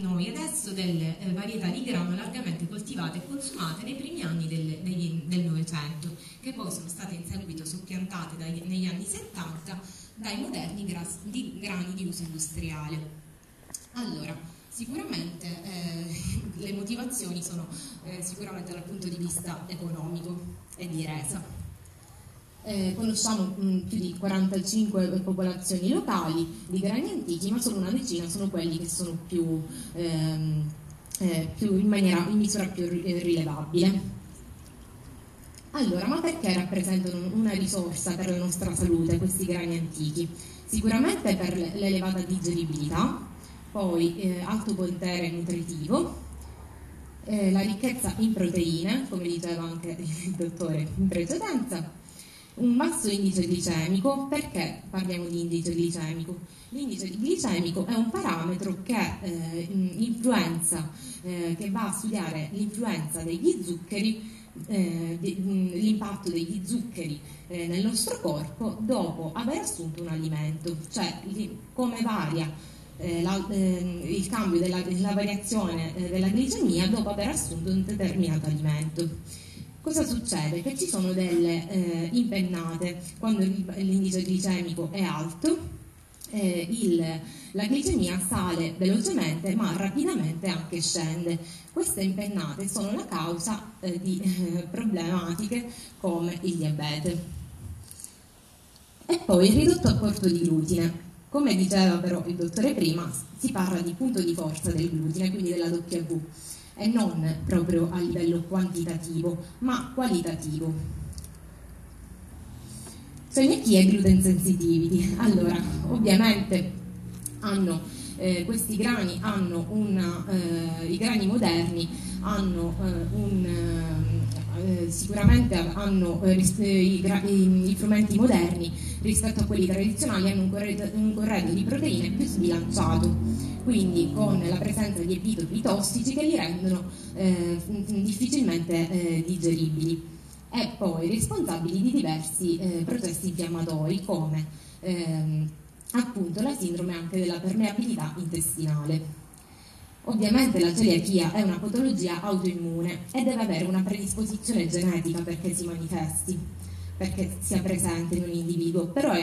noi 0.00 0.28
adesso 0.28 0.72
delle 0.72 1.18
eh, 1.18 1.32
varietà 1.32 1.68
di 1.68 1.84
grano 1.84 2.14
largamente 2.14 2.66
coltivate 2.66 3.18
e 3.18 3.26
consumate 3.26 3.84
nei 3.84 3.94
primi 3.94 4.22
anni 4.22 4.48
del, 4.48 4.78
degli, 4.82 5.22
del 5.24 5.44
Novecento, 5.44 6.16
che 6.40 6.52
poi 6.52 6.70
sono 6.70 6.88
state 6.88 7.14
in 7.14 7.24
seguito 7.26 7.64
soppiantate 7.64 8.36
dai, 8.36 8.62
negli 8.66 8.86
anni 8.86 9.04
70 9.04 9.80
dai 10.14 10.40
moderni 10.40 10.84
gras, 10.84 11.18
di, 11.24 11.58
grani 11.60 11.94
di 11.94 12.06
uso 12.06 12.22
industriale. 12.22 13.18
Allora, 13.92 14.36
sicuramente 14.68 15.46
eh, 15.62 16.40
le 16.56 16.72
motivazioni 16.72 17.42
sono 17.42 17.66
eh, 18.04 18.22
sicuramente 18.22 18.72
dal 18.72 18.82
punto 18.82 19.08
di 19.08 19.16
vista 19.16 19.64
economico 19.66 20.44
e 20.76 20.88
di 20.88 21.04
resa. 21.04 21.59
Eh, 22.62 22.94
conosciamo 22.94 23.54
mh, 23.56 23.78
più 23.88 23.98
di 23.98 24.14
45 24.18 25.20
popolazioni 25.24 25.88
locali 25.88 26.46
di 26.66 26.78
grani 26.78 27.10
antichi, 27.10 27.50
ma 27.50 27.60
solo 27.60 27.78
una 27.78 27.90
decina 27.90 28.28
sono 28.28 28.48
quelli 28.50 28.78
che 28.78 28.86
sono 28.86 29.16
più, 29.26 29.62
ehm, 29.94 30.70
eh, 31.20 31.48
più 31.56 31.76
in, 31.78 31.88
maniera, 31.88 32.26
in, 32.28 32.36
misura 32.36 32.66
più 32.66 32.86
rilevabile. 32.86 34.18
Allora, 35.72 36.06
ma 36.06 36.20
perché 36.20 36.52
rappresentano 36.52 37.32
una 37.32 37.52
risorsa 37.52 38.14
per 38.14 38.28
la 38.28 38.36
nostra 38.36 38.74
salute 38.74 39.16
questi 39.16 39.46
grani 39.46 39.78
antichi? 39.78 40.28
Sicuramente 40.66 41.36
per 41.36 41.56
l'elevata 41.56 42.20
digeribilità, 42.20 43.26
poi 43.72 44.20
eh, 44.20 44.40
alto 44.42 44.74
potere 44.74 45.30
nutritivo, 45.30 46.28
eh, 47.24 47.50
la 47.52 47.60
ricchezza 47.60 48.14
in 48.18 48.32
proteine, 48.32 49.06
come 49.08 49.22
diceva 49.22 49.62
anche 49.62 49.96
il 49.98 50.30
dottore 50.32 50.86
in 50.96 51.08
precedenza, 51.08 51.88
un 52.60 52.76
basso 52.76 53.08
indice 53.08 53.46
glicemico, 53.46 54.26
perché 54.28 54.82
parliamo 54.88 55.24
di 55.24 55.40
indice 55.40 55.74
glicemico? 55.74 56.38
L'indice 56.70 57.08
glicemico 57.08 57.86
è 57.86 57.94
un 57.94 58.10
parametro 58.10 58.78
che 58.82 59.16
eh, 59.22 59.68
eh, 61.22 61.56
che 61.58 61.70
va 61.70 61.88
a 61.88 61.92
studiare 61.92 62.50
l'influenza 62.52 63.22
degli 63.22 63.62
zuccheri, 63.64 64.22
eh, 64.66 65.18
l'impatto 65.20 66.30
degli 66.30 66.60
zuccheri 66.64 67.20
eh, 67.48 67.66
nel 67.66 67.84
nostro 67.84 68.20
corpo 68.20 68.76
dopo 68.80 69.30
aver 69.34 69.58
assunto 69.58 70.02
un 70.02 70.08
alimento, 70.08 70.76
cioè 70.90 71.20
come 71.72 72.00
varia 72.02 72.50
eh, 72.98 73.22
la, 73.22 73.42
eh, 73.48 74.02
il 74.04 74.26
cambio 74.28 74.60
della, 74.60 74.80
della 74.82 75.12
variazione 75.12 75.92
della 75.96 76.28
glicemia 76.28 76.88
dopo 76.88 77.08
aver 77.08 77.28
assunto 77.28 77.70
un 77.70 77.84
determinato 77.84 78.46
alimento. 78.46 79.48
Cosa 79.82 80.04
succede? 80.04 80.60
Che 80.62 80.76
ci 80.76 80.86
sono 80.86 81.12
delle 81.12 81.68
eh, 81.70 82.10
impennate 82.12 83.00
quando 83.18 83.42
l'indice 83.42 84.22
glicemico 84.22 84.90
è 84.92 85.02
alto, 85.02 85.56
eh, 86.32 86.66
il, 86.68 87.20
la 87.52 87.64
glicemia 87.64 88.20
sale 88.28 88.74
velocemente 88.76 89.54
ma 89.54 89.74
rapidamente 89.76 90.48
anche 90.48 90.82
scende. 90.82 91.38
Queste 91.72 92.02
impennate 92.02 92.68
sono 92.68 92.94
la 92.94 93.06
causa 93.06 93.72
eh, 93.80 93.98
di 93.98 94.20
eh, 94.22 94.66
problematiche 94.70 95.66
come 95.98 96.38
il 96.42 96.56
diabete. 96.56 97.38
E 99.06 99.18
poi 99.24 99.48
il 99.48 99.54
ridotto 99.54 99.88
apporto 99.88 100.28
di 100.28 100.40
glutine. 100.40 101.08
Come 101.30 101.56
diceva 101.56 101.96
però 101.96 102.22
il 102.26 102.34
dottore 102.34 102.74
prima, 102.74 103.10
si 103.38 103.50
parla 103.50 103.80
di 103.80 103.92
punto 103.92 104.20
di 104.20 104.34
forza 104.34 104.70
del 104.72 104.90
glutine, 104.90 105.30
quindi 105.30 105.50
della 105.50 105.68
W 105.68 106.20
e 106.80 106.86
non 106.86 107.22
proprio 107.44 107.90
a 107.92 108.00
livello 108.00 108.42
quantitativo, 108.48 109.36
ma 109.58 109.92
qualitativo. 109.94 110.72
Cioè 113.30 113.60
chi 113.60 113.76
è 113.76 113.84
gluten 113.84 114.22
sensitivity? 114.22 115.14
Allora, 115.18 115.60
ovviamente 115.88 116.72
hanno, 117.40 117.82
eh, 118.16 118.44
questi 118.46 118.76
grani 118.76 119.18
hanno 119.20 119.66
una, 119.68 120.24
eh, 120.30 120.86
i 120.86 120.96
grani 120.96 121.26
moderni 121.26 121.86
hanno 122.22 122.74
eh, 122.82 123.14
un, 123.14 123.44
eh, 123.44 124.84
eh, 124.86 124.90
sicuramente 124.90 125.56
hanno 125.56 126.22
eh, 126.22 126.32
i, 126.32 127.74
frumenti 127.76 128.16
moderni 128.16 128.72
rispetto 129.02 129.40
a 129.40 129.44
quelli 129.44 129.66
tradizionali 129.66 130.30
hanno 130.30 130.42
un 130.42 131.14
corredo 131.14 131.52
di 131.52 131.62
proteine 131.62 132.10
più 132.10 132.26
sbilanciato 132.26 133.49
quindi 133.70 134.10
con 134.12 134.42
la 134.44 134.56
presenza 134.56 135.00
di 135.00 135.12
epitopi 135.12 135.60
tossici 135.60 136.12
che 136.12 136.24
li 136.24 136.34
rendono 136.34 136.82
eh, 137.14 137.56
difficilmente 137.66 138.90
eh, 138.90 139.24
digeribili 139.24 140.02
e 140.52 140.70
poi 140.76 141.08
responsabili 141.08 141.80
di 141.80 141.92
diversi 141.92 142.58
eh, 142.58 142.82
processi 142.84 143.28
infiammatori 143.28 144.04
come 144.04 144.44
ehm, 144.80 145.48
appunto 145.92 146.42
la 146.42 146.52
sindrome 146.52 146.96
anche 146.96 147.20
della 147.20 147.38
permeabilità 147.38 148.12
intestinale. 148.16 149.18
Ovviamente 150.06 150.58
la 150.58 150.74
celiachia 150.74 151.32
è 151.32 151.42
una 151.42 151.60
patologia 151.60 152.20
autoimmune 152.22 153.02
e 153.12 153.22
deve 153.22 153.42
avere 153.42 153.66
una 153.66 153.82
predisposizione 153.82 154.66
genetica 154.66 155.20
perché 155.22 155.54
si 155.54 155.64
manifesti, 155.66 156.36
perché 156.96 157.36
sia 157.38 157.62
presente 157.62 158.16
in 158.16 158.24
un 158.24 158.32
individuo, 158.32 158.86
però 158.86 159.12
è 159.12 159.22